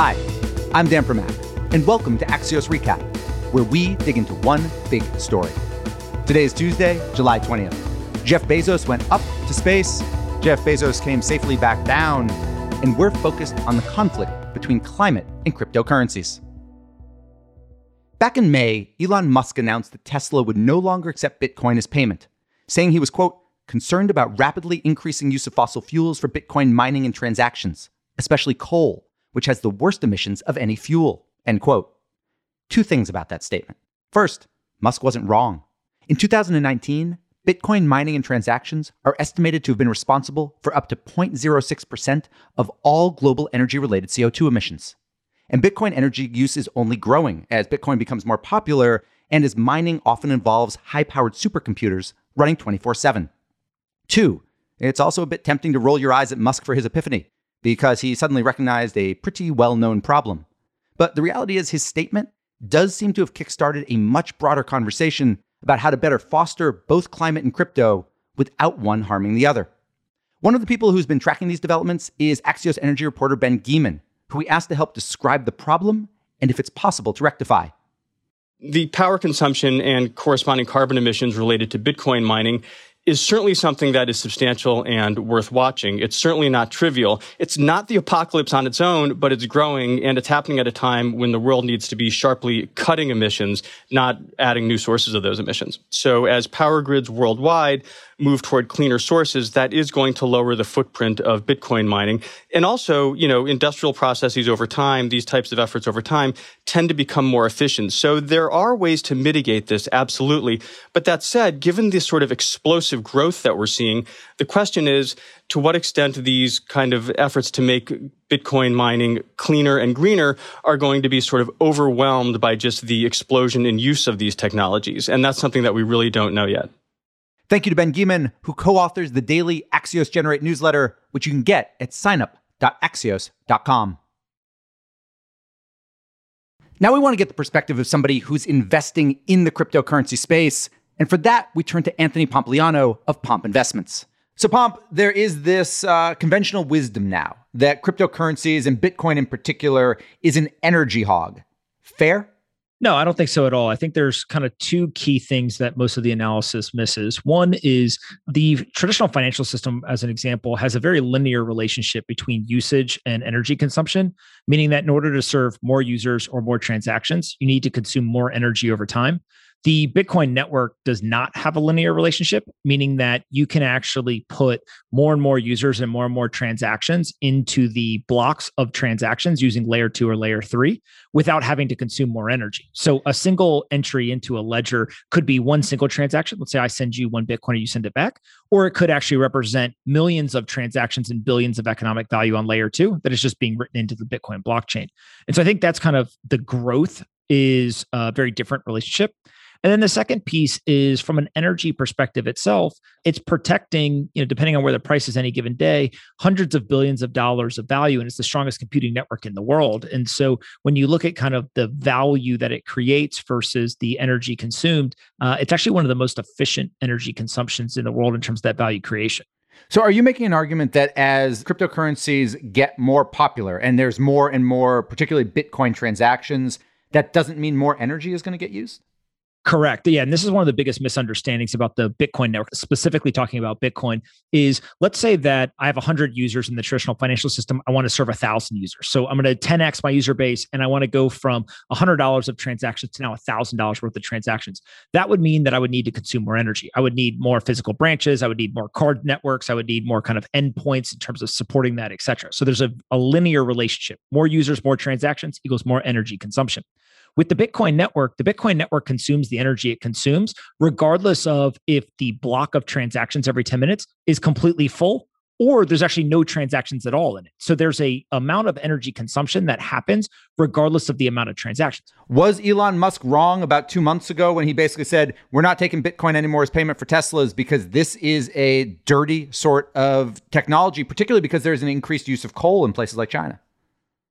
Hi, 0.00 0.14
I'm 0.74 0.86
Dan 0.86 1.02
Primack, 1.02 1.74
and 1.74 1.84
welcome 1.84 2.18
to 2.18 2.24
Axios 2.26 2.68
Recap, 2.68 3.02
where 3.52 3.64
we 3.64 3.96
dig 3.96 4.16
into 4.16 4.32
one 4.32 4.70
big 4.90 5.02
story. 5.18 5.50
Today 6.24 6.44
is 6.44 6.52
Tuesday, 6.52 7.00
July 7.16 7.40
20th. 7.40 8.24
Jeff 8.24 8.44
Bezos 8.44 8.86
went 8.86 9.02
up 9.10 9.20
to 9.48 9.52
space, 9.52 9.98
Jeff 10.40 10.60
Bezos 10.60 11.02
came 11.02 11.20
safely 11.20 11.56
back 11.56 11.84
down, 11.84 12.30
and 12.80 12.96
we're 12.96 13.10
focused 13.10 13.56
on 13.66 13.74
the 13.74 13.82
conflict 13.82 14.30
between 14.54 14.78
climate 14.78 15.26
and 15.46 15.56
cryptocurrencies. 15.56 16.42
Back 18.20 18.38
in 18.38 18.52
May, 18.52 18.94
Elon 19.00 19.28
Musk 19.28 19.58
announced 19.58 19.90
that 19.90 20.04
Tesla 20.04 20.44
would 20.44 20.56
no 20.56 20.78
longer 20.78 21.08
accept 21.08 21.40
Bitcoin 21.42 21.76
as 21.76 21.88
payment, 21.88 22.28
saying 22.68 22.92
he 22.92 23.00
was, 23.00 23.10
quote, 23.10 23.36
concerned 23.66 24.10
about 24.10 24.38
rapidly 24.38 24.80
increasing 24.84 25.32
use 25.32 25.48
of 25.48 25.54
fossil 25.54 25.82
fuels 25.82 26.20
for 26.20 26.28
Bitcoin 26.28 26.70
mining 26.70 27.04
and 27.04 27.16
transactions, 27.16 27.90
especially 28.16 28.54
coal 28.54 29.07
which 29.32 29.46
has 29.46 29.60
the 29.60 29.70
worst 29.70 30.04
emissions 30.04 30.40
of 30.42 30.56
any 30.56 30.76
fuel. 30.76 31.26
End 31.46 31.60
quote. 31.60 31.92
Two 32.68 32.82
things 32.82 33.08
about 33.08 33.28
that 33.28 33.42
statement. 33.42 33.78
First, 34.12 34.46
Musk 34.80 35.02
wasn't 35.02 35.28
wrong. 35.28 35.62
In 36.08 36.16
2019, 36.16 37.18
Bitcoin 37.46 37.86
mining 37.86 38.14
and 38.14 38.24
transactions 38.24 38.92
are 39.04 39.16
estimated 39.18 39.64
to 39.64 39.70
have 39.72 39.78
been 39.78 39.88
responsible 39.88 40.56
for 40.62 40.76
up 40.76 40.88
to 40.88 40.96
0.06% 40.96 42.24
of 42.56 42.70
all 42.82 43.10
global 43.10 43.48
energy 43.52 43.78
related 43.78 44.10
CO2 44.10 44.48
emissions. 44.48 44.96
And 45.48 45.62
Bitcoin 45.62 45.96
energy 45.96 46.30
use 46.32 46.56
is 46.56 46.68
only 46.76 46.96
growing 46.96 47.46
as 47.50 47.66
Bitcoin 47.66 47.98
becomes 47.98 48.26
more 48.26 48.36
popular 48.36 49.04
and 49.30 49.44
as 49.44 49.56
mining 49.56 50.02
often 50.04 50.30
involves 50.30 50.76
high 50.76 51.04
powered 51.04 51.34
supercomputers 51.34 52.12
running 52.36 52.56
24 52.56 52.94
7. 52.94 53.30
Two, 54.08 54.42
it's 54.78 55.00
also 55.00 55.22
a 55.22 55.26
bit 55.26 55.44
tempting 55.44 55.72
to 55.72 55.78
roll 55.78 55.98
your 55.98 56.12
eyes 56.12 56.32
at 56.32 56.38
Musk 56.38 56.64
for 56.64 56.74
his 56.74 56.84
epiphany 56.84 57.30
because 57.62 58.00
he 58.00 58.14
suddenly 58.14 58.42
recognized 58.42 58.96
a 58.96 59.14
pretty 59.14 59.50
well 59.50 59.76
known 59.76 60.00
problem. 60.00 60.46
But 60.96 61.14
the 61.14 61.22
reality 61.22 61.56
is, 61.56 61.70
his 61.70 61.84
statement 61.84 62.30
does 62.66 62.94
seem 62.94 63.12
to 63.14 63.20
have 63.20 63.34
kickstarted 63.34 63.84
a 63.88 63.96
much 63.96 64.36
broader 64.38 64.62
conversation 64.62 65.38
about 65.62 65.78
how 65.78 65.90
to 65.90 65.96
better 65.96 66.18
foster 66.18 66.72
both 66.72 67.10
climate 67.10 67.44
and 67.44 67.54
crypto 67.54 68.06
without 68.36 68.78
one 68.78 69.02
harming 69.02 69.34
the 69.34 69.46
other. 69.46 69.68
One 70.40 70.54
of 70.54 70.60
the 70.60 70.66
people 70.66 70.92
who's 70.92 71.06
been 71.06 71.18
tracking 71.18 71.48
these 71.48 71.60
developments 71.60 72.10
is 72.18 72.40
Axios 72.42 72.78
energy 72.80 73.04
reporter 73.04 73.36
Ben 73.36 73.60
Geman, 73.60 74.00
who 74.28 74.38
we 74.38 74.48
asked 74.48 74.68
to 74.68 74.76
help 74.76 74.94
describe 74.94 75.44
the 75.44 75.52
problem 75.52 76.08
and 76.40 76.50
if 76.50 76.60
it's 76.60 76.70
possible 76.70 77.12
to 77.12 77.24
rectify. 77.24 77.68
The 78.60 78.86
power 78.88 79.18
consumption 79.18 79.80
and 79.80 80.14
corresponding 80.14 80.66
carbon 80.66 80.98
emissions 80.98 81.36
related 81.36 81.70
to 81.72 81.78
Bitcoin 81.78 82.24
mining 82.24 82.64
is 83.08 83.22
certainly 83.22 83.54
something 83.54 83.92
that 83.92 84.10
is 84.10 84.18
substantial 84.18 84.84
and 84.86 85.18
worth 85.20 85.50
watching. 85.50 85.98
It's 85.98 86.14
certainly 86.14 86.50
not 86.50 86.70
trivial. 86.70 87.22
It's 87.38 87.56
not 87.56 87.88
the 87.88 87.96
apocalypse 87.96 88.52
on 88.52 88.66
its 88.66 88.82
own, 88.82 89.14
but 89.14 89.32
it's 89.32 89.46
growing 89.46 90.04
and 90.04 90.18
it's 90.18 90.28
happening 90.28 90.58
at 90.58 90.66
a 90.66 90.72
time 90.72 91.14
when 91.14 91.32
the 91.32 91.40
world 91.40 91.64
needs 91.64 91.88
to 91.88 91.96
be 91.96 92.10
sharply 92.10 92.66
cutting 92.74 93.08
emissions, 93.08 93.62
not 93.90 94.18
adding 94.38 94.68
new 94.68 94.76
sources 94.76 95.14
of 95.14 95.22
those 95.22 95.40
emissions. 95.40 95.78
So 95.88 96.26
as 96.26 96.46
power 96.46 96.82
grids 96.82 97.08
worldwide 97.08 97.84
move 98.18 98.42
toward 98.42 98.68
cleaner 98.68 98.98
sources, 98.98 99.52
that 99.52 99.72
is 99.72 99.90
going 99.90 100.14
to 100.14 100.26
lower 100.26 100.54
the 100.54 100.64
footprint 100.64 101.20
of 101.20 101.46
Bitcoin 101.46 101.86
mining. 101.86 102.22
And 102.52 102.64
also, 102.64 103.14
you 103.14 103.28
know, 103.28 103.46
industrial 103.46 103.94
processes 103.94 104.48
over 104.48 104.66
time, 104.66 105.08
these 105.08 105.24
types 105.24 105.52
of 105.52 105.58
efforts 105.58 105.86
over 105.86 106.02
time 106.02 106.34
tend 106.66 106.88
to 106.88 106.94
become 106.94 107.24
more 107.24 107.46
efficient. 107.46 107.92
So 107.92 108.20
there 108.20 108.50
are 108.50 108.74
ways 108.74 109.02
to 109.02 109.14
mitigate 109.14 109.68
this, 109.68 109.88
absolutely. 109.92 110.60
But 110.92 111.04
that 111.04 111.22
said, 111.22 111.60
given 111.60 111.90
this 111.90 112.06
sort 112.06 112.22
of 112.22 112.32
explosive 112.32 113.02
growth 113.02 113.42
that 113.42 113.56
we're 113.56 113.66
seeing, 113.66 114.06
the 114.38 114.44
question 114.44 114.88
is, 114.88 115.14
to 115.48 115.58
what 115.58 115.76
extent 115.76 116.16
these 116.16 116.58
kind 116.58 116.92
of 116.92 117.10
efforts 117.16 117.50
to 117.52 117.62
make 117.62 117.90
Bitcoin 118.28 118.74
mining 118.74 119.20
cleaner 119.36 119.78
and 119.78 119.94
greener 119.94 120.36
are 120.64 120.76
going 120.76 121.02
to 121.02 121.08
be 121.08 121.20
sort 121.20 121.40
of 121.40 121.50
overwhelmed 121.60 122.40
by 122.40 122.54
just 122.54 122.82
the 122.82 123.06
explosion 123.06 123.64
in 123.64 123.78
use 123.78 124.06
of 124.06 124.18
these 124.18 124.34
technologies. 124.34 125.08
And 125.08 125.24
that's 125.24 125.38
something 125.38 125.62
that 125.62 125.72
we 125.72 125.82
really 125.82 126.10
don't 126.10 126.34
know 126.34 126.44
yet. 126.44 126.68
Thank 127.48 127.64
you 127.64 127.70
to 127.70 127.76
Ben 127.76 127.92
Geman, 127.92 128.32
who 128.42 128.52
co 128.52 128.76
authors 128.76 129.12
the 129.12 129.22
daily 129.22 129.64
Axios 129.72 130.10
Generate 130.10 130.42
newsletter, 130.42 130.98
which 131.12 131.26
you 131.26 131.32
can 131.32 131.42
get 131.42 131.74
at 131.80 131.90
signup.axios.com. 131.90 133.98
Now 136.80 136.92
we 136.92 137.00
want 137.00 137.14
to 137.14 137.16
get 137.16 137.28
the 137.28 137.34
perspective 137.34 137.78
of 137.78 137.86
somebody 137.86 138.18
who's 138.18 138.46
investing 138.46 139.18
in 139.26 139.44
the 139.44 139.50
cryptocurrency 139.50 140.16
space. 140.16 140.70
And 140.98 141.10
for 141.10 141.16
that, 141.18 141.48
we 141.54 141.62
turn 141.62 141.82
to 141.84 142.00
Anthony 142.00 142.26
Pompliano 142.26 142.98
of 143.08 143.22
Pomp 143.22 143.44
Investments. 143.44 144.06
So, 144.36 144.48
Pomp, 144.48 144.80
there 144.92 145.10
is 145.10 145.42
this 145.42 145.82
uh, 145.82 146.14
conventional 146.14 146.62
wisdom 146.62 147.08
now 147.08 147.34
that 147.54 147.82
cryptocurrencies 147.82 148.66
and 148.66 148.80
Bitcoin 148.80 149.16
in 149.16 149.26
particular 149.26 149.98
is 150.22 150.36
an 150.36 150.48
energy 150.62 151.02
hog. 151.02 151.42
Fair? 151.80 152.30
No, 152.80 152.94
I 152.94 153.04
don't 153.04 153.16
think 153.16 153.28
so 153.28 153.44
at 153.44 153.52
all. 153.52 153.68
I 153.68 153.74
think 153.74 153.94
there's 153.94 154.24
kind 154.24 154.44
of 154.44 154.56
two 154.58 154.92
key 154.92 155.18
things 155.18 155.58
that 155.58 155.76
most 155.76 155.96
of 155.96 156.04
the 156.04 156.12
analysis 156.12 156.72
misses. 156.72 157.16
One 157.24 157.54
is 157.64 157.98
the 158.28 158.56
traditional 158.76 159.08
financial 159.08 159.44
system, 159.44 159.82
as 159.88 160.04
an 160.04 160.10
example, 160.10 160.54
has 160.54 160.76
a 160.76 160.80
very 160.80 161.00
linear 161.00 161.44
relationship 161.44 162.06
between 162.06 162.44
usage 162.46 163.00
and 163.04 163.24
energy 163.24 163.56
consumption, 163.56 164.14
meaning 164.46 164.70
that 164.70 164.84
in 164.84 164.90
order 164.90 165.12
to 165.12 165.22
serve 165.22 165.58
more 165.60 165.82
users 165.82 166.28
or 166.28 166.40
more 166.40 166.58
transactions, 166.58 167.36
you 167.40 167.48
need 167.48 167.64
to 167.64 167.70
consume 167.70 168.04
more 168.04 168.30
energy 168.30 168.70
over 168.70 168.86
time. 168.86 169.20
The 169.64 169.88
Bitcoin 169.88 170.30
network 170.30 170.76
does 170.84 171.02
not 171.02 171.36
have 171.36 171.56
a 171.56 171.60
linear 171.60 171.92
relationship, 171.92 172.44
meaning 172.64 172.96
that 172.96 173.24
you 173.30 173.46
can 173.46 173.62
actually 173.62 174.24
put 174.28 174.60
more 174.92 175.12
and 175.12 175.20
more 175.20 175.38
users 175.38 175.80
and 175.80 175.90
more 175.90 176.04
and 176.04 176.14
more 176.14 176.28
transactions 176.28 177.12
into 177.20 177.68
the 177.68 177.98
blocks 178.06 178.52
of 178.56 178.70
transactions 178.70 179.42
using 179.42 179.66
layer 179.66 179.88
two 179.88 180.08
or 180.08 180.16
layer 180.16 180.40
three 180.40 180.80
without 181.12 181.42
having 181.42 181.66
to 181.68 181.74
consume 181.74 182.08
more 182.08 182.30
energy. 182.30 182.68
So 182.72 183.02
a 183.04 183.12
single 183.12 183.66
entry 183.72 184.12
into 184.12 184.38
a 184.38 184.40
ledger 184.40 184.88
could 185.10 185.26
be 185.26 185.40
one 185.40 185.64
single 185.64 185.88
transaction. 185.88 186.38
Let's 186.38 186.52
say 186.52 186.60
I 186.60 186.68
send 186.68 186.96
you 186.96 187.08
one 187.08 187.26
Bitcoin 187.26 187.54
and 187.54 187.60
you 187.60 187.66
send 187.66 187.84
it 187.84 187.94
back, 187.94 188.20
or 188.52 188.66
it 188.66 188.72
could 188.72 188.90
actually 188.90 189.16
represent 189.16 189.74
millions 189.84 190.36
of 190.36 190.46
transactions 190.46 191.10
and 191.10 191.24
billions 191.24 191.58
of 191.58 191.66
economic 191.66 192.08
value 192.08 192.36
on 192.36 192.46
layer 192.46 192.70
two 192.70 193.00
that 193.02 193.12
is 193.12 193.20
just 193.20 193.40
being 193.40 193.58
written 193.58 193.80
into 193.80 193.96
the 193.96 194.04
Bitcoin 194.04 194.40
blockchain. 194.42 194.86
And 195.26 195.34
so 195.34 195.42
I 195.42 195.44
think 195.44 195.60
that's 195.60 195.80
kind 195.80 195.96
of 195.96 196.12
the 196.28 196.38
growth 196.38 197.02
is 197.28 197.84
a 197.92 198.12
very 198.12 198.30
different 198.30 198.62
relationship. 198.66 199.12
And 199.64 199.72
then 199.72 199.80
the 199.80 199.88
second 199.88 200.24
piece 200.24 200.60
is 200.66 201.00
from 201.00 201.18
an 201.18 201.28
energy 201.34 201.72
perspective 201.72 202.28
itself, 202.28 202.74
it's 203.04 203.18
protecting, 203.18 204.08
you 204.14 204.22
know, 204.22 204.26
depending 204.26 204.54
on 204.54 204.62
where 204.62 204.72
the 204.72 204.78
price 204.78 205.08
is 205.08 205.16
any 205.16 205.32
given 205.32 205.54
day, 205.54 205.90
hundreds 206.20 206.54
of 206.54 206.68
billions 206.68 207.02
of 207.02 207.12
dollars 207.12 207.58
of 207.58 207.66
value. 207.66 207.98
And 207.98 208.06
it's 208.06 208.16
the 208.16 208.22
strongest 208.22 208.60
computing 208.60 208.94
network 208.94 209.26
in 209.26 209.34
the 209.34 209.42
world. 209.42 209.84
And 209.86 210.08
so 210.08 210.38
when 210.62 210.76
you 210.76 210.86
look 210.86 211.04
at 211.04 211.16
kind 211.16 211.34
of 211.34 211.48
the 211.54 211.68
value 211.68 212.38
that 212.38 212.52
it 212.52 212.66
creates 212.66 213.20
versus 213.26 213.76
the 213.80 213.98
energy 213.98 214.36
consumed, 214.36 214.94
uh, 215.20 215.36
it's 215.40 215.52
actually 215.52 215.72
one 215.72 215.84
of 215.84 215.88
the 215.88 215.96
most 215.96 216.18
efficient 216.18 216.70
energy 216.80 217.12
consumptions 217.12 217.76
in 217.76 217.84
the 217.84 217.92
world 217.92 218.14
in 218.14 218.20
terms 218.20 218.38
of 218.38 218.44
that 218.44 218.56
value 218.56 218.80
creation. 218.80 219.26
So, 219.70 219.82
are 219.82 219.90
you 219.90 220.04
making 220.04 220.24
an 220.24 220.32
argument 220.32 220.72
that 220.72 220.96
as 220.96 221.42
cryptocurrencies 221.42 222.52
get 222.52 222.78
more 222.78 223.04
popular 223.04 223.58
and 223.58 223.76
there's 223.76 223.98
more 223.98 224.28
and 224.28 224.46
more, 224.46 224.84
particularly 224.84 225.28
Bitcoin 225.28 225.74
transactions, 225.74 226.60
that 226.92 227.12
doesn't 227.12 227.38
mean 227.38 227.56
more 227.56 227.76
energy 227.80 228.12
is 228.12 228.22
going 228.22 228.32
to 228.32 228.38
get 228.38 228.50
used? 228.50 228.82
Correct. 229.44 229.86
Yeah. 229.86 230.02
And 230.02 230.12
this 230.12 230.24
is 230.24 230.30
one 230.30 230.42
of 230.42 230.46
the 230.46 230.52
biggest 230.52 230.80
misunderstandings 230.80 231.54
about 231.54 231.76
the 231.76 231.90
Bitcoin 231.90 232.32
network, 232.32 232.54
specifically 232.54 233.10
talking 233.10 233.38
about 233.38 233.60
Bitcoin, 233.60 234.02
is 234.30 234.60
let's 234.80 234.98
say 234.98 235.16
that 235.16 235.52
I 235.58 235.66
have 235.66 235.76
100 235.76 236.14
users 236.14 236.50
in 236.50 236.56
the 236.56 236.62
traditional 236.62 236.96
financial 236.96 237.30
system. 237.30 237.62
I 237.66 237.70
want 237.70 237.86
to 237.86 237.88
serve 237.88 238.08
1,000 238.08 238.56
users. 238.56 238.88
So 238.88 239.06
I'm 239.06 239.18
going 239.18 239.34
to 239.34 239.48
10x 239.48 239.82
my 239.82 239.90
user 239.90 240.12
base 240.12 240.46
and 240.52 240.62
I 240.62 240.66
want 240.66 240.82
to 240.82 240.86
go 240.86 241.08
from 241.08 241.46
$100 241.72 242.28
of 242.28 242.36
transactions 242.36 242.92
to 242.92 243.02
now 243.02 243.14
$1,000 243.14 243.82
worth 243.82 243.96
of 243.96 244.02
transactions. 244.02 244.60
That 244.92 245.08
would 245.08 245.20
mean 245.20 245.44
that 245.44 245.54
I 245.54 245.58
would 245.58 245.70
need 245.70 245.86
to 245.86 245.92
consume 245.92 246.24
more 246.24 246.36
energy. 246.36 246.70
I 246.74 246.80
would 246.80 246.94
need 246.94 247.18
more 247.18 247.40
physical 247.40 247.72
branches. 247.72 248.22
I 248.22 248.28
would 248.28 248.38
need 248.38 248.54
more 248.54 248.68
card 248.68 249.02
networks. 249.04 249.48
I 249.48 249.54
would 249.54 249.66
need 249.66 249.86
more 249.86 250.02
kind 250.02 250.18
of 250.18 250.30
endpoints 250.32 250.92
in 250.92 250.98
terms 250.98 251.22
of 251.22 251.30
supporting 251.30 251.76
that, 251.76 251.90
et 251.90 252.02
cetera. 252.02 252.32
So 252.34 252.44
there's 252.44 252.60
a, 252.60 252.70
a 252.90 252.98
linear 252.98 253.44
relationship. 253.44 253.98
More 254.12 254.26
users, 254.26 254.62
more 254.62 254.76
transactions 254.76 255.40
equals 255.42 255.64
more 255.64 255.80
energy 255.86 256.18
consumption. 256.18 256.64
With 257.18 257.30
the 257.30 257.34
Bitcoin 257.34 257.74
network, 257.74 258.16
the 258.16 258.22
Bitcoin 258.22 258.56
network 258.56 258.86
consumes 258.86 259.28
the 259.28 259.40
energy 259.40 259.72
it 259.72 259.80
consumes, 259.80 260.36
regardless 260.60 261.26
of 261.26 261.56
if 261.66 261.84
the 261.98 262.12
block 262.12 262.54
of 262.54 262.64
transactions 262.64 263.26
every 263.26 263.42
10 263.42 263.58
minutes 263.58 263.88
is 264.06 264.20
completely 264.20 264.68
full 264.68 265.08
or 265.40 265.66
there's 265.66 265.82
actually 265.82 266.04
no 266.04 266.22
transactions 266.22 266.86
at 266.86 266.94
all 266.94 267.16
in 267.16 267.26
it. 267.26 267.32
So 267.38 267.56
there's 267.56 267.80
a 267.80 268.04
amount 268.12 268.46
of 268.46 268.56
energy 268.58 268.92
consumption 268.92 269.46
that 269.46 269.60
happens 269.60 270.08
regardless 270.36 270.88
of 270.88 270.98
the 270.98 271.08
amount 271.08 271.28
of 271.28 271.34
transactions. 271.34 271.92
Was 272.06 272.40
Elon 272.46 272.78
Musk 272.78 273.00
wrong 273.02 273.42
about 273.42 273.68
2 273.68 273.80
months 273.80 274.10
ago 274.10 274.32
when 274.32 274.46
he 274.46 274.52
basically 274.52 274.84
said 274.84 275.12
we're 275.32 275.42
not 275.42 275.58
taking 275.58 275.82
Bitcoin 275.82 276.14
anymore 276.14 276.44
as 276.44 276.50
payment 276.50 276.78
for 276.78 276.86
Teslas 276.86 277.34
because 277.34 277.70
this 277.70 277.96
is 277.96 278.30
a 278.36 278.66
dirty 278.84 279.28
sort 279.32 279.72
of 279.74 280.22
technology 280.30 280.84
particularly 280.84 281.20
because 281.20 281.42
there's 281.42 281.64
an 281.64 281.68
increased 281.68 282.06
use 282.06 282.24
of 282.24 282.36
coal 282.36 282.64
in 282.64 282.72
places 282.72 282.96
like 282.96 283.10
China? 283.10 283.40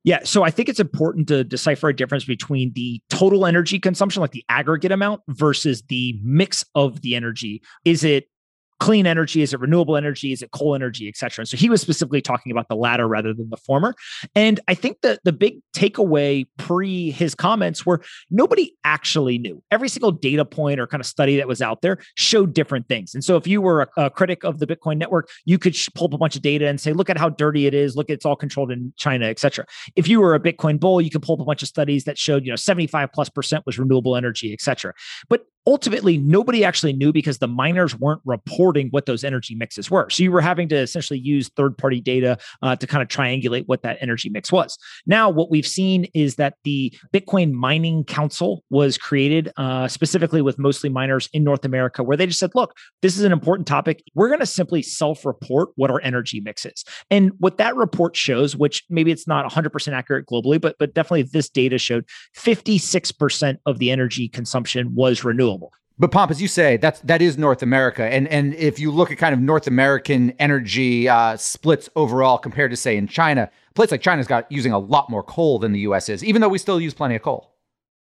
Yeah. 0.08 0.20
So 0.24 0.44
I 0.44 0.52
think 0.52 0.70
it's 0.70 0.80
important 0.80 1.28
to 1.28 1.44
decipher 1.44 1.90
a 1.90 1.94
difference 1.94 2.24
between 2.24 2.72
the 2.76 3.02
total 3.10 3.46
energy 3.46 3.78
consumption, 3.78 4.22
like 4.22 4.32
the 4.32 4.46
aggregate 4.48 4.94
amount, 4.94 5.22
versus 5.28 5.84
the 5.90 6.18
mix 6.24 6.64
of 6.76 7.02
the 7.02 7.14
energy. 7.14 7.62
Is 7.84 8.06
it 8.06 8.30
clean 8.80 9.08
energy? 9.08 9.42
Is 9.42 9.54
it 9.54 9.60
renewable 9.60 9.98
energy? 9.98 10.32
Is 10.32 10.42
it 10.42 10.52
coal 10.52 10.76
energy, 10.76 11.08
et 11.08 11.18
cetera? 11.18 11.44
And 11.44 11.50
so 11.50 11.58
he 11.58 11.70
was 11.70 11.82
specifically 11.82 12.22
talking 12.22 12.52
about 12.52 12.68
the 12.68 12.76
latter 12.76 13.08
rather 13.08 13.34
than 13.34 13.50
the 13.50 13.58
former. 13.58 13.96
And 14.36 14.60
I 14.68 14.74
think 14.74 15.02
that 15.02 15.20
the 15.24 15.32
big 15.32 15.60
takeaway 15.76 16.46
pre 16.58 17.12
his 17.12 17.36
comments 17.36 17.86
were 17.86 18.02
nobody 18.30 18.74
actually 18.84 19.38
knew. 19.38 19.62
Every 19.72 19.90
single 19.90 20.12
data 20.12 20.46
point 20.46 20.80
or 20.80 20.88
kind 20.88 21.02
of 21.02 21.08
study 21.08 21.38
that 21.38 21.48
was 21.48 21.62
out 21.62 21.82
there 21.82 21.98
showed 22.16 22.54
different 22.54 22.88
things. 22.88 23.14
And 23.14 23.24
so 23.24 23.36
if 23.36 23.48
you 23.48 23.62
were 23.62 23.82
a, 23.82 24.06
a 24.06 24.10
critic 24.10 24.44
of 24.44 24.60
the 24.60 24.68
Bitcoin 24.68 24.98
network, 24.98 25.30
you 25.46 25.58
could 25.58 25.76
pull 25.96 26.08
up 26.08 26.14
a 26.14 26.18
bunch 26.18 26.36
of 26.36 26.42
data 26.42 26.68
and 26.68 26.80
say, 26.80 26.94
look 26.94 27.10
at 27.10 27.18
how 27.18 27.30
dirty 27.30 27.66
it 27.66 27.74
is. 27.74 27.96
Look, 27.96 28.10
it's 28.10 28.26
all 28.26 28.36
controlled 28.36 28.72
in 28.72 28.94
China, 28.98 29.26
et 29.26 29.40
cetera. 29.40 29.66
If 29.96 30.08
you 30.08 30.22
were 30.22 30.36
a 30.36 30.40
Bitcoin 30.40 30.80
bull, 30.80 31.02
you 31.02 31.10
could 31.10 31.22
pull 31.22 31.36
up 31.36 31.42
a 31.42 31.46
bunch 31.46 31.62
of 31.62 31.68
studies 31.68 32.04
that 32.06 32.18
showed, 32.18 32.46
you 32.46 32.52
know, 32.52 32.56
75 32.56 33.12
plus 33.14 33.30
percent 33.30 33.66
was 33.66 33.80
renewable 33.80 34.16
energy, 34.16 34.54
et 34.54 34.62
cetera. 34.62 34.94
But 35.30 35.46
ultimately 35.68 36.18
nobody 36.18 36.64
actually 36.64 36.94
knew 36.94 37.12
because 37.12 37.40
the 37.40 37.48
miners 37.48 37.94
weren't 38.00 38.22
reporting 38.24 38.88
what 38.92 39.06
those 39.06 39.26
energy 39.26 39.54
mixes 39.54 39.92
were. 39.92 40.10
So 40.10 40.24
you 40.24 40.32
were 40.32 40.42
having 40.42 40.70
to 40.70 40.78
essentially 40.78 41.20
use 41.20 41.50
third 41.50 41.78
party 41.78 42.00
data 42.00 42.38
uh, 42.62 42.78
to 42.78 42.88
kind 42.88 43.04
of 43.04 43.10
triangulate 43.10 43.66
what 43.68 43.82
that 43.84 43.98
energy 44.00 44.30
mix 44.30 44.50
was. 44.50 44.78
Now, 45.06 45.30
what 45.30 45.52
we've 45.52 45.68
seen 45.68 46.06
is 46.14 46.36
that 46.36 46.56
the 46.64 46.98
Bitcoin 47.14 47.52
Mining 47.52 48.06
Council 48.06 48.64
was 48.70 48.98
created 48.98 49.52
uh, 49.58 49.90
specifically 49.90 50.42
with 50.42 50.58
mostly 50.58 50.90
miners 50.90 51.30
in 51.34 51.44
North 51.44 51.66
America, 51.66 52.02
where 52.02 52.16
they 52.16 52.26
just 52.26 52.40
said, 52.40 52.52
look, 52.56 52.74
this 53.02 53.18
is 53.18 53.26
an 53.26 53.34
important 53.34 53.68
topic. 53.68 54.02
We're 54.16 54.30
going 54.30 54.40
to 54.40 54.46
simply 54.46 54.82
self 54.82 55.26
report 55.26 55.70
what 55.76 55.92
our 55.92 56.00
energy 56.02 56.40
mix 56.40 56.66
is. 56.66 56.86
And 57.12 57.32
what 57.40 57.58
that 57.58 57.76
report 57.76 58.16
shows, 58.16 58.56
which 58.56 58.86
maybe 58.90 59.12
it's 59.12 59.28
not 59.28 59.50
100% 59.52 59.94
accurate 59.94 60.28
globally, 60.28 60.62
but, 60.62 60.78
but 60.80 60.94
definitely 60.94 61.24
this 61.24 61.50
data 61.50 61.78
showed 61.78 62.06
56% 62.38 63.58
of 63.66 63.80
the 63.80 63.92
energy 63.92 64.30
consumption 64.30 64.96
was 64.96 65.26
renewable. 65.26 65.57
But 66.00 66.12
Pomp, 66.12 66.30
as 66.30 66.42
you 66.42 66.48
say, 66.48 66.78
that's 66.78 67.00
that 67.02 67.24
is 67.24 67.38
North 67.40 67.64
America, 67.64 68.04
and 68.04 68.28
and 68.28 68.54
if 68.54 68.78
you 68.78 68.92
look 68.92 69.12
at 69.12 69.18
kind 69.18 69.34
of 69.34 69.40
North 69.40 69.66
American 69.66 70.32
energy 70.38 71.10
uh, 71.10 71.38
splits 71.38 71.90
overall 71.96 72.38
compared 72.38 72.70
to 72.70 72.78
say 72.78 72.98
in 72.98 73.08
China, 73.08 73.50
a 73.70 73.74
place 73.74 73.90
like 73.90 74.02
China's 74.02 74.28
got 74.28 74.52
using 74.52 74.72
a 74.72 74.78
lot 74.78 75.10
more 75.10 75.24
coal 75.24 75.58
than 75.58 75.72
the 75.72 75.80
U.S. 75.82 76.08
is, 76.08 76.24
even 76.24 76.42
though 76.42 76.50
we 76.50 76.60
still 76.60 76.80
use 76.80 76.94
plenty 76.94 77.16
of 77.16 77.24
coal. 77.24 77.52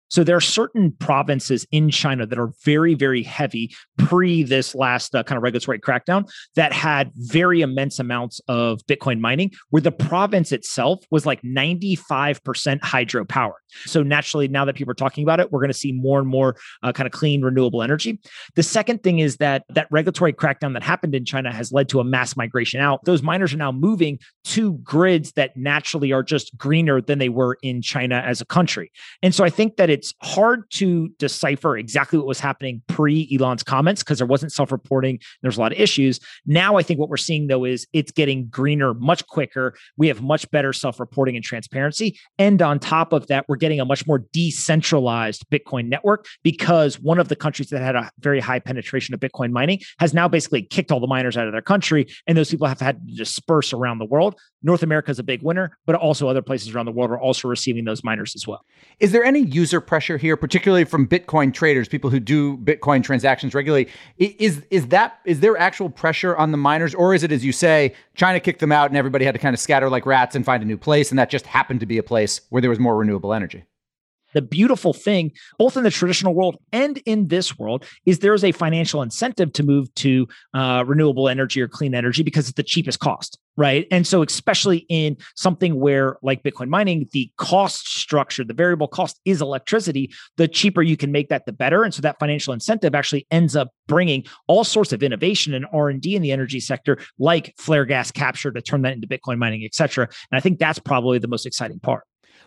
So 0.08 0.24
there 0.24 0.36
are 0.36 0.40
certain 0.40 0.92
provinces 0.92 1.66
in 1.70 1.90
China 1.90 2.26
that 2.26 2.38
are 2.38 2.52
very, 2.64 2.94
very 2.94 3.22
heavy 3.22 3.74
pre 3.98 4.42
this 4.42 4.74
last 4.74 5.14
uh, 5.14 5.22
kind 5.22 5.36
of 5.36 5.42
regulatory 5.42 5.78
crackdown 5.78 6.28
that 6.56 6.72
had 6.72 7.12
very 7.14 7.60
immense 7.60 7.98
amounts 7.98 8.40
of 8.48 8.80
Bitcoin 8.86 9.20
mining, 9.20 9.52
where 9.70 9.82
the 9.82 9.92
province 9.92 10.52
itself 10.52 11.04
was 11.10 11.26
like 11.26 11.42
95% 11.42 12.80
hydropower. 12.80 13.52
So 13.84 14.02
naturally, 14.02 14.48
now 14.48 14.64
that 14.64 14.76
people 14.76 14.90
are 14.92 14.94
talking 14.94 15.24
about 15.24 15.40
it, 15.40 15.52
we're 15.52 15.60
going 15.60 15.72
to 15.72 15.78
see 15.78 15.92
more 15.92 16.18
and 16.18 16.28
more 16.28 16.56
uh, 16.82 16.92
kind 16.92 17.06
of 17.06 17.12
clean 17.12 17.42
renewable 17.42 17.82
energy. 17.82 18.18
The 18.54 18.62
second 18.62 19.02
thing 19.02 19.18
is 19.18 19.36
that 19.36 19.64
that 19.68 19.88
regulatory 19.90 20.32
crackdown 20.32 20.72
that 20.74 20.82
happened 20.82 21.14
in 21.14 21.24
China 21.24 21.52
has 21.52 21.72
led 21.72 21.88
to 21.90 22.00
a 22.00 22.04
mass 22.04 22.36
migration 22.36 22.80
out. 22.80 23.04
Those 23.04 23.22
miners 23.22 23.52
are 23.52 23.58
now 23.58 23.72
moving 23.72 24.18
to 24.44 24.74
grids 24.78 25.32
that 25.32 25.56
naturally 25.56 26.12
are 26.12 26.22
just 26.22 26.56
greener 26.56 27.00
than 27.00 27.18
they 27.18 27.28
were 27.28 27.58
in 27.62 27.82
China 27.82 28.22
as 28.24 28.40
a 28.40 28.46
country. 28.46 28.90
And 29.22 29.34
so 29.34 29.44
I 29.44 29.50
think 29.50 29.76
that 29.76 29.90
it's 29.98 30.14
hard 30.22 30.62
to 30.70 31.08
decipher 31.18 31.76
exactly 31.76 32.20
what 32.20 32.28
was 32.28 32.38
happening 32.38 32.80
pre 32.86 33.28
Elon's 33.34 33.64
comments 33.64 34.04
because 34.04 34.18
there 34.18 34.28
wasn't 34.28 34.52
self 34.52 34.70
reporting. 34.70 35.18
There's 35.42 35.56
a 35.56 35.60
lot 35.60 35.72
of 35.72 35.80
issues. 35.80 36.20
Now, 36.46 36.76
I 36.76 36.84
think 36.84 37.00
what 37.00 37.08
we're 37.08 37.16
seeing 37.16 37.48
though 37.48 37.64
is 37.64 37.88
it's 37.92 38.12
getting 38.12 38.46
greener 38.46 38.94
much 38.94 39.26
quicker. 39.26 39.74
We 39.96 40.06
have 40.06 40.22
much 40.22 40.48
better 40.52 40.72
self 40.72 41.00
reporting 41.00 41.34
and 41.34 41.44
transparency. 41.44 42.16
And 42.38 42.62
on 42.62 42.78
top 42.78 43.12
of 43.12 43.26
that, 43.26 43.44
we're 43.48 43.56
getting 43.56 43.80
a 43.80 43.84
much 43.84 44.06
more 44.06 44.24
decentralized 44.32 45.44
Bitcoin 45.50 45.88
network 45.88 46.26
because 46.44 47.00
one 47.00 47.18
of 47.18 47.26
the 47.26 47.36
countries 47.36 47.70
that 47.70 47.82
had 47.82 47.96
a 47.96 48.08
very 48.20 48.38
high 48.38 48.60
penetration 48.60 49.14
of 49.14 49.20
Bitcoin 49.20 49.50
mining 49.50 49.80
has 49.98 50.14
now 50.14 50.28
basically 50.28 50.62
kicked 50.62 50.92
all 50.92 51.00
the 51.00 51.08
miners 51.08 51.36
out 51.36 51.48
of 51.48 51.52
their 51.52 51.60
country. 51.60 52.06
And 52.28 52.38
those 52.38 52.50
people 52.50 52.68
have 52.68 52.78
had 52.78 53.04
to 53.04 53.14
disperse 53.16 53.72
around 53.72 53.98
the 53.98 54.04
world. 54.04 54.36
North 54.62 54.82
America 54.82 55.10
is 55.10 55.18
a 55.18 55.22
big 55.22 55.42
winner, 55.42 55.76
but 55.86 55.94
also 55.94 56.28
other 56.28 56.42
places 56.42 56.74
around 56.74 56.86
the 56.86 56.92
world 56.92 57.10
are 57.10 57.20
also 57.20 57.46
receiving 57.48 57.84
those 57.84 58.02
miners 58.02 58.34
as 58.34 58.46
well. 58.46 58.64
Is 58.98 59.12
there 59.12 59.24
any 59.24 59.40
user 59.40 59.80
pressure 59.80 60.18
here, 60.18 60.36
particularly 60.36 60.84
from 60.84 61.06
Bitcoin 61.06 61.54
traders, 61.54 61.88
people 61.88 62.10
who 62.10 62.18
do 62.18 62.56
Bitcoin 62.58 63.02
transactions 63.02 63.54
regularly? 63.54 63.88
Is 64.18 64.64
is 64.70 64.88
that 64.88 65.20
is 65.24 65.40
there 65.40 65.56
actual 65.56 65.90
pressure 65.90 66.36
on 66.36 66.50
the 66.50 66.58
miners, 66.58 66.94
or 66.94 67.14
is 67.14 67.22
it 67.22 67.30
as 67.30 67.44
you 67.44 67.52
say, 67.52 67.94
China 68.14 68.40
kicked 68.40 68.60
them 68.60 68.72
out 68.72 68.90
and 68.90 68.96
everybody 68.96 69.24
had 69.24 69.32
to 69.32 69.38
kind 69.38 69.54
of 69.54 69.60
scatter 69.60 69.88
like 69.88 70.06
rats 70.06 70.34
and 70.34 70.44
find 70.44 70.62
a 70.62 70.66
new 70.66 70.78
place, 70.78 71.10
and 71.10 71.18
that 71.18 71.30
just 71.30 71.46
happened 71.46 71.80
to 71.80 71.86
be 71.86 71.98
a 71.98 72.02
place 72.02 72.40
where 72.50 72.60
there 72.60 72.70
was 72.70 72.78
more 72.78 72.96
renewable 72.96 73.32
energy? 73.32 73.64
The 74.38 74.42
beautiful 74.42 74.92
thing, 74.92 75.32
both 75.58 75.76
in 75.76 75.82
the 75.82 75.90
traditional 75.90 76.32
world 76.32 76.58
and 76.70 76.98
in 76.98 77.26
this 77.26 77.58
world, 77.58 77.84
is 78.06 78.20
there 78.20 78.34
is 78.34 78.44
a 78.44 78.52
financial 78.52 79.02
incentive 79.02 79.52
to 79.54 79.64
move 79.64 79.92
to 79.96 80.28
uh, 80.54 80.84
renewable 80.86 81.28
energy 81.28 81.60
or 81.60 81.66
clean 81.66 81.92
energy 81.92 82.22
because 82.22 82.48
it's 82.48 82.54
the 82.54 82.62
cheapest 82.62 83.00
cost, 83.00 83.36
right? 83.56 83.88
And 83.90 84.06
so, 84.06 84.22
especially 84.22 84.86
in 84.88 85.16
something 85.34 85.80
where, 85.80 86.18
like 86.22 86.44
Bitcoin 86.44 86.68
mining, 86.68 87.08
the 87.10 87.32
cost 87.36 87.88
structure, 87.88 88.44
the 88.44 88.54
variable 88.54 88.86
cost 88.86 89.18
is 89.24 89.42
electricity. 89.42 90.12
The 90.36 90.46
cheaper 90.46 90.82
you 90.82 90.96
can 90.96 91.10
make 91.10 91.30
that, 91.30 91.44
the 91.44 91.52
better. 91.52 91.82
And 91.82 91.92
so, 91.92 92.00
that 92.02 92.20
financial 92.20 92.52
incentive 92.52 92.94
actually 92.94 93.26
ends 93.32 93.56
up 93.56 93.70
bringing 93.88 94.24
all 94.46 94.62
sorts 94.62 94.92
of 94.92 95.02
innovation 95.02 95.52
and 95.52 95.66
R 95.72 95.88
and 95.88 96.00
D 96.00 96.14
in 96.14 96.22
the 96.22 96.30
energy 96.30 96.60
sector, 96.60 96.96
like 97.18 97.52
flare 97.58 97.86
gas 97.86 98.12
capture 98.12 98.52
to 98.52 98.62
turn 98.62 98.82
that 98.82 98.92
into 98.92 99.08
Bitcoin 99.08 99.38
mining, 99.38 99.64
et 99.64 99.74
cetera. 99.74 100.04
And 100.30 100.38
I 100.38 100.40
think 100.40 100.60
that's 100.60 100.78
probably 100.78 101.18
the 101.18 101.26
most 101.26 101.44
exciting 101.44 101.80
part 101.80 102.04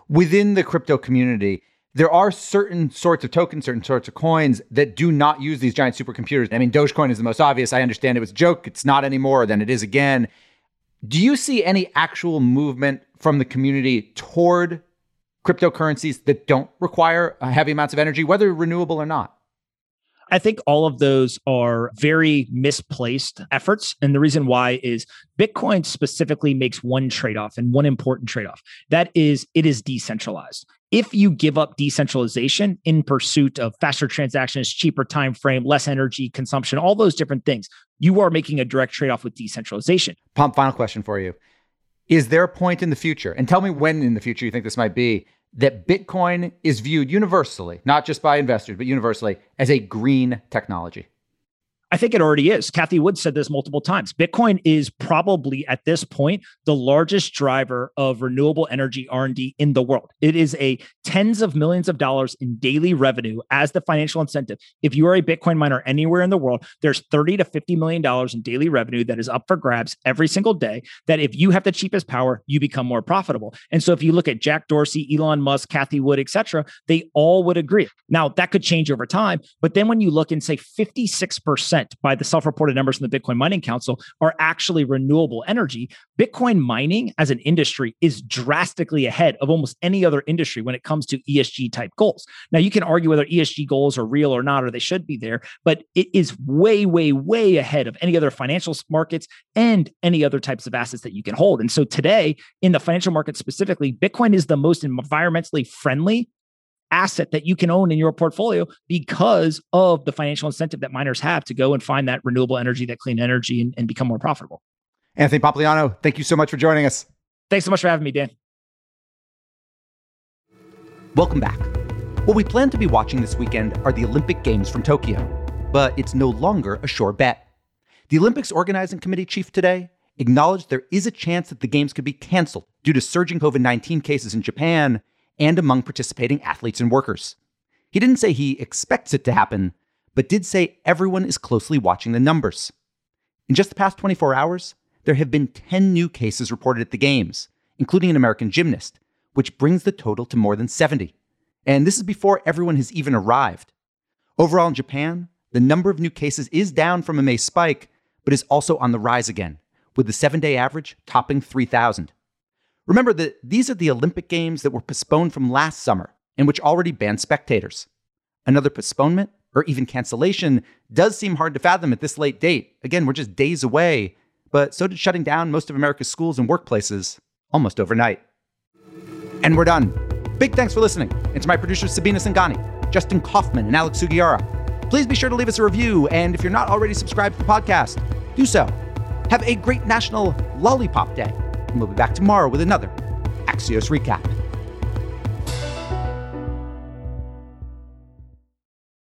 within 0.07 0.53
the 0.53 0.63
crypto 0.63 0.97
community 0.97 1.63
there 1.93 2.11
are 2.11 2.31
certain 2.31 2.89
sorts 2.89 3.23
of 3.23 3.31
tokens, 3.31 3.65
certain 3.65 3.83
sorts 3.83 4.07
of 4.07 4.13
coins 4.13 4.61
that 4.71 4.95
do 4.95 5.11
not 5.11 5.41
use 5.41 5.59
these 5.59 5.73
giant 5.73 5.95
supercomputers. 5.95 6.51
I 6.53 6.57
mean, 6.57 6.71
Dogecoin 6.71 7.11
is 7.11 7.17
the 7.17 7.23
most 7.23 7.41
obvious. 7.41 7.73
I 7.73 7.81
understand 7.81 8.17
it 8.17 8.21
was 8.21 8.31
a 8.31 8.33
joke. 8.33 8.65
It's 8.65 8.85
not 8.85 9.03
anymore. 9.03 9.45
Then 9.45 9.61
it 9.61 9.69
is 9.69 9.83
again. 9.83 10.27
Do 11.05 11.21
you 11.21 11.35
see 11.35 11.63
any 11.65 11.91
actual 11.95 12.39
movement 12.39 13.01
from 13.17 13.39
the 13.39 13.45
community 13.45 14.13
toward 14.15 14.81
cryptocurrencies 15.45 16.23
that 16.25 16.47
don't 16.47 16.69
require 16.79 17.35
heavy 17.41 17.71
amounts 17.71 17.93
of 17.93 17.99
energy, 17.99 18.23
whether 18.23 18.53
renewable 18.53 19.01
or 19.01 19.05
not? 19.05 19.35
I 20.31 20.39
think 20.39 20.59
all 20.65 20.85
of 20.85 20.99
those 20.99 21.37
are 21.45 21.91
very 21.95 22.47
misplaced 22.51 23.41
efforts. 23.51 23.95
And 24.01 24.15
the 24.15 24.19
reason 24.19 24.45
why 24.45 24.79
is 24.81 25.05
Bitcoin 25.37 25.85
specifically 25.85 26.53
makes 26.53 26.81
one 26.81 27.09
trade 27.09 27.37
off 27.37 27.57
and 27.57 27.73
one 27.73 27.85
important 27.85 28.29
trade 28.29 28.47
off 28.47 28.61
that 28.89 29.11
is, 29.13 29.45
it 29.53 29.65
is 29.65 29.81
decentralized. 29.81 30.65
If 30.89 31.13
you 31.13 31.31
give 31.31 31.57
up 31.57 31.77
decentralization 31.77 32.79
in 32.83 33.03
pursuit 33.03 33.59
of 33.59 33.73
faster 33.79 34.07
transactions 34.07 34.69
cheaper 34.69 35.05
time 35.05 35.33
frame 35.33 35.63
less 35.63 35.87
energy 35.87 36.29
consumption 36.29 36.79
all 36.79 36.95
those 36.95 37.15
different 37.15 37.45
things 37.45 37.69
you 37.99 38.19
are 38.19 38.29
making 38.29 38.59
a 38.59 38.65
direct 38.65 38.93
trade-off 38.93 39.23
with 39.23 39.35
decentralization. 39.35 40.15
Pomp 40.33 40.55
final 40.55 40.73
question 40.73 41.03
for 41.03 41.19
you. 41.19 41.33
Is 42.07 42.29
there 42.29 42.43
a 42.43 42.47
point 42.47 42.81
in 42.81 42.89
the 42.89 42.95
future? 42.95 43.31
And 43.31 43.47
tell 43.47 43.61
me 43.61 43.69
when 43.69 44.01
in 44.01 44.15
the 44.15 44.21
future 44.21 44.43
you 44.43 44.51
think 44.51 44.63
this 44.63 44.75
might 44.75 44.95
be 44.95 45.27
that 45.53 45.87
bitcoin 45.87 46.51
is 46.63 46.79
viewed 46.79 47.11
universally 47.11 47.81
not 47.85 48.05
just 48.05 48.21
by 48.21 48.37
investors 48.37 48.77
but 48.77 48.85
universally 48.85 49.37
as 49.59 49.69
a 49.69 49.79
green 49.79 50.41
technology 50.49 51.07
I 51.93 51.97
think 51.97 52.13
it 52.13 52.21
already 52.21 52.51
is. 52.51 52.71
Cathie 52.71 52.99
Wood 52.99 53.17
said 53.17 53.35
this 53.35 53.49
multiple 53.49 53.81
times. 53.81 54.13
Bitcoin 54.13 54.61
is 54.63 54.89
probably 54.89 55.67
at 55.67 55.83
this 55.83 56.05
point 56.05 56.41
the 56.63 56.73
largest 56.73 57.33
driver 57.33 57.91
of 57.97 58.21
renewable 58.21 58.65
energy 58.71 59.09
R&D 59.09 59.55
in 59.59 59.73
the 59.73 59.83
world. 59.83 60.09
It 60.21 60.37
is 60.37 60.55
a 60.57 60.79
tens 61.03 61.41
of 61.41 61.53
millions 61.53 61.89
of 61.89 61.97
dollars 61.97 62.33
in 62.39 62.55
daily 62.55 62.93
revenue 62.93 63.41
as 63.51 63.73
the 63.73 63.81
financial 63.81 64.21
incentive. 64.21 64.57
If 64.81 64.95
you 64.95 65.05
are 65.07 65.15
a 65.15 65.21
Bitcoin 65.21 65.57
miner 65.57 65.83
anywhere 65.85 66.21
in 66.21 66.29
the 66.29 66.37
world, 66.37 66.65
there's 66.81 67.05
30 67.11 67.37
to 67.37 67.43
50 67.43 67.75
million 67.75 68.01
dollars 68.01 68.33
in 68.33 68.41
daily 68.41 68.69
revenue 68.69 69.03
that 69.03 69.19
is 69.19 69.27
up 69.27 69.43
for 69.47 69.57
grabs 69.57 69.97
every 70.05 70.29
single 70.29 70.53
day 70.53 70.83
that 71.07 71.19
if 71.19 71.35
you 71.35 71.51
have 71.51 71.63
the 71.63 71.73
cheapest 71.73 72.07
power, 72.07 72.41
you 72.45 72.61
become 72.61 72.85
more 72.85 73.01
profitable. 73.01 73.53
And 73.69 73.83
so 73.83 73.91
if 73.91 74.01
you 74.01 74.13
look 74.13 74.29
at 74.29 74.39
Jack 74.39 74.69
Dorsey, 74.69 75.13
Elon 75.13 75.41
Musk, 75.41 75.67
Cathie 75.67 75.99
Wood, 75.99 76.19
etc., 76.19 76.65
they 76.87 77.09
all 77.13 77.43
would 77.43 77.57
agree. 77.57 77.89
Now, 78.07 78.29
that 78.29 78.51
could 78.51 78.63
change 78.63 78.89
over 78.89 79.05
time, 79.05 79.41
but 79.59 79.73
then 79.73 79.89
when 79.89 79.99
you 79.99 80.09
look 80.09 80.31
and 80.31 80.41
say 80.41 80.55
56% 80.55 81.80
by 82.01 82.15
the 82.15 82.23
self 82.23 82.45
reported 82.45 82.75
numbers 82.75 82.97
from 82.97 83.09
the 83.09 83.19
Bitcoin 83.19 83.37
Mining 83.37 83.61
Council 83.61 83.99
are 84.19 84.35
actually 84.39 84.83
renewable 84.83 85.43
energy. 85.47 85.89
Bitcoin 86.19 86.59
mining 86.59 87.13
as 87.17 87.31
an 87.31 87.39
industry 87.39 87.95
is 88.01 88.21
drastically 88.21 89.05
ahead 89.05 89.37
of 89.41 89.49
almost 89.49 89.77
any 89.81 90.05
other 90.05 90.23
industry 90.27 90.61
when 90.61 90.75
it 90.75 90.83
comes 90.83 91.05
to 91.07 91.19
ESG 91.29 91.71
type 91.71 91.91
goals. 91.97 92.25
Now, 92.51 92.59
you 92.59 92.71
can 92.71 92.83
argue 92.83 93.09
whether 93.09 93.25
ESG 93.25 93.67
goals 93.67 93.97
are 93.97 94.05
real 94.05 94.35
or 94.35 94.43
not, 94.43 94.63
or 94.63 94.71
they 94.71 94.79
should 94.79 95.05
be 95.05 95.17
there, 95.17 95.41
but 95.63 95.83
it 95.95 96.07
is 96.13 96.37
way, 96.45 96.85
way, 96.85 97.11
way 97.11 97.57
ahead 97.57 97.87
of 97.87 97.97
any 98.01 98.17
other 98.17 98.31
financial 98.31 98.75
markets 98.89 99.27
and 99.55 99.89
any 100.03 100.23
other 100.23 100.39
types 100.39 100.67
of 100.67 100.73
assets 100.73 101.03
that 101.03 101.13
you 101.13 101.23
can 101.23 101.35
hold. 101.35 101.59
And 101.59 101.71
so 101.71 101.83
today, 101.83 102.35
in 102.61 102.71
the 102.71 102.79
financial 102.79 103.11
market 103.11 103.37
specifically, 103.37 103.91
Bitcoin 103.93 104.33
is 104.33 104.45
the 104.45 104.57
most 104.57 104.83
environmentally 104.83 105.67
friendly 105.67 106.29
asset 106.91 107.31
that 107.31 107.45
you 107.45 107.55
can 107.55 107.69
own 107.69 107.91
in 107.91 107.97
your 107.97 108.11
portfolio 108.11 108.65
because 108.87 109.61
of 109.73 110.05
the 110.05 110.11
financial 110.11 110.47
incentive 110.47 110.81
that 110.81 110.91
miners 110.91 111.19
have 111.19 111.43
to 111.45 111.53
go 111.53 111.73
and 111.73 111.81
find 111.81 112.07
that 112.07 112.21
renewable 112.23 112.57
energy, 112.57 112.85
that 112.85 112.99
clean 112.99 113.19
energy, 113.19 113.61
and, 113.61 113.73
and 113.77 113.87
become 113.87 114.07
more 114.07 114.19
profitable. 114.19 114.61
Anthony 115.15 115.39
Pompliano, 115.39 115.97
thank 116.01 116.17
you 116.17 116.23
so 116.23 116.35
much 116.35 116.51
for 116.51 116.57
joining 116.57 116.85
us. 116.85 117.05
Thanks 117.49 117.65
so 117.65 117.71
much 117.71 117.81
for 117.81 117.89
having 117.89 118.03
me, 118.03 118.11
Dan. 118.11 118.29
Welcome 121.15 121.41
back. 121.41 121.59
What 122.25 122.37
we 122.37 122.43
plan 122.43 122.69
to 122.69 122.77
be 122.77 122.87
watching 122.87 123.19
this 123.19 123.35
weekend 123.35 123.77
are 123.79 123.91
the 123.91 124.05
Olympic 124.05 124.43
Games 124.43 124.69
from 124.69 124.83
Tokyo, 124.83 125.19
but 125.73 125.97
it's 125.97 126.13
no 126.13 126.29
longer 126.29 126.79
a 126.83 126.87
sure 126.87 127.11
bet. 127.11 127.47
The 128.07 128.19
Olympics 128.19 128.51
organizing 128.51 128.99
committee 128.99 129.25
chief 129.25 129.51
today 129.51 129.89
acknowledged 130.17 130.69
there 130.69 130.83
is 130.91 131.07
a 131.07 131.11
chance 131.11 131.49
that 131.49 131.59
the 131.59 131.67
games 131.67 131.93
could 131.93 132.05
be 132.05 132.13
canceled 132.13 132.65
due 132.83 132.93
to 132.93 133.01
surging 133.01 133.39
COVID 133.39 133.59
19 133.59 134.01
cases 134.01 134.33
in 134.33 134.41
Japan 134.41 135.01
and 135.41 135.57
among 135.57 135.81
participating 135.81 136.41
athletes 136.43 136.79
and 136.79 136.91
workers. 136.91 137.35
He 137.89 137.99
didn't 137.99 138.17
say 138.17 138.31
he 138.31 138.59
expects 138.61 139.11
it 139.11 139.23
to 139.25 139.33
happen, 139.33 139.73
but 140.13 140.29
did 140.29 140.45
say 140.45 140.77
everyone 140.85 141.25
is 141.25 141.39
closely 141.39 141.79
watching 141.79 142.11
the 142.11 142.19
numbers. 142.19 142.71
In 143.49 143.55
just 143.55 143.69
the 143.69 143.75
past 143.75 143.97
24 143.97 144.35
hours, 144.35 144.75
there 145.03 145.15
have 145.15 145.31
been 145.31 145.47
10 145.47 145.91
new 145.91 146.07
cases 146.07 146.51
reported 146.51 146.81
at 146.81 146.91
the 146.91 146.97
Games, 146.97 147.49
including 147.79 148.11
an 148.11 148.15
American 148.15 148.51
gymnast, 148.51 148.99
which 149.33 149.57
brings 149.57 149.81
the 149.81 149.91
total 149.91 150.25
to 150.27 150.37
more 150.37 150.55
than 150.55 150.67
70. 150.67 151.15
And 151.65 151.87
this 151.87 151.97
is 151.97 152.03
before 152.03 152.43
everyone 152.45 152.75
has 152.75 152.93
even 152.93 153.15
arrived. 153.15 153.73
Overall 154.37 154.67
in 154.67 154.75
Japan, 154.75 155.27
the 155.53 155.59
number 155.59 155.89
of 155.89 155.99
new 155.99 156.11
cases 156.11 156.49
is 156.49 156.71
down 156.71 157.01
from 157.01 157.17
a 157.17 157.23
May 157.23 157.37
spike, 157.37 157.89
but 158.23 158.33
is 158.33 158.43
also 158.43 158.77
on 158.77 158.91
the 158.91 158.99
rise 158.99 159.27
again, 159.27 159.57
with 159.95 160.05
the 160.05 160.13
seven 160.13 160.39
day 160.39 160.55
average 160.55 160.97
topping 161.07 161.41
3,000. 161.41 162.11
Remember 162.91 163.13
that 163.13 163.37
these 163.41 163.69
are 163.69 163.73
the 163.73 163.89
Olympic 163.89 164.27
Games 164.27 164.63
that 164.63 164.71
were 164.71 164.81
postponed 164.81 165.31
from 165.31 165.49
last 165.49 165.79
summer 165.79 166.13
and 166.37 166.45
which 166.45 166.59
already 166.59 166.91
banned 166.91 167.21
spectators. 167.21 167.87
Another 168.45 168.69
postponement 168.69 169.29
or 169.55 169.63
even 169.63 169.85
cancellation 169.85 170.61
does 170.91 171.17
seem 171.17 171.37
hard 171.37 171.53
to 171.53 171.59
fathom 171.61 171.93
at 171.93 172.01
this 172.01 172.17
late 172.17 172.41
date. 172.41 172.75
Again, 172.83 173.05
we're 173.05 173.13
just 173.13 173.33
days 173.33 173.63
away, 173.63 174.17
but 174.51 174.75
so 174.75 174.87
did 174.87 174.99
shutting 174.99 175.23
down 175.23 175.51
most 175.51 175.69
of 175.69 175.77
America's 175.77 176.09
schools 176.09 176.37
and 176.37 176.49
workplaces 176.49 177.17
almost 177.53 177.79
overnight. 177.79 178.19
And 179.41 179.55
we're 179.55 179.63
done. 179.63 179.93
Big 180.37 180.53
thanks 180.53 180.73
for 180.73 180.81
listening. 180.81 181.13
And 181.33 181.41
to 181.41 181.47
my 181.47 181.55
producers 181.55 181.93
Sabina 181.93 182.19
Singani, 182.19 182.91
Justin 182.91 183.21
Kaufman, 183.21 183.67
and 183.67 183.75
Alex 183.77 184.03
Sugiura. 184.03 184.89
Please 184.89 185.07
be 185.07 185.15
sure 185.15 185.29
to 185.29 185.35
leave 185.35 185.47
us 185.47 185.59
a 185.59 185.63
review, 185.63 186.09
and 186.09 186.35
if 186.35 186.43
you're 186.43 186.51
not 186.51 186.67
already 186.67 186.93
subscribed 186.93 187.37
to 187.37 187.45
the 187.45 187.49
podcast, 187.49 188.03
do 188.35 188.45
so. 188.45 188.67
Have 189.29 189.43
a 189.43 189.55
great 189.55 189.85
National 189.85 190.35
Lollipop 190.57 191.15
Day, 191.15 191.33
and 191.71 191.79
we'll 191.79 191.89
be 191.89 191.95
back 191.95 192.13
tomorrow 192.13 192.47
with 192.47 192.61
another 192.61 192.87
Axios 193.47 193.89
Recap. 193.89 194.40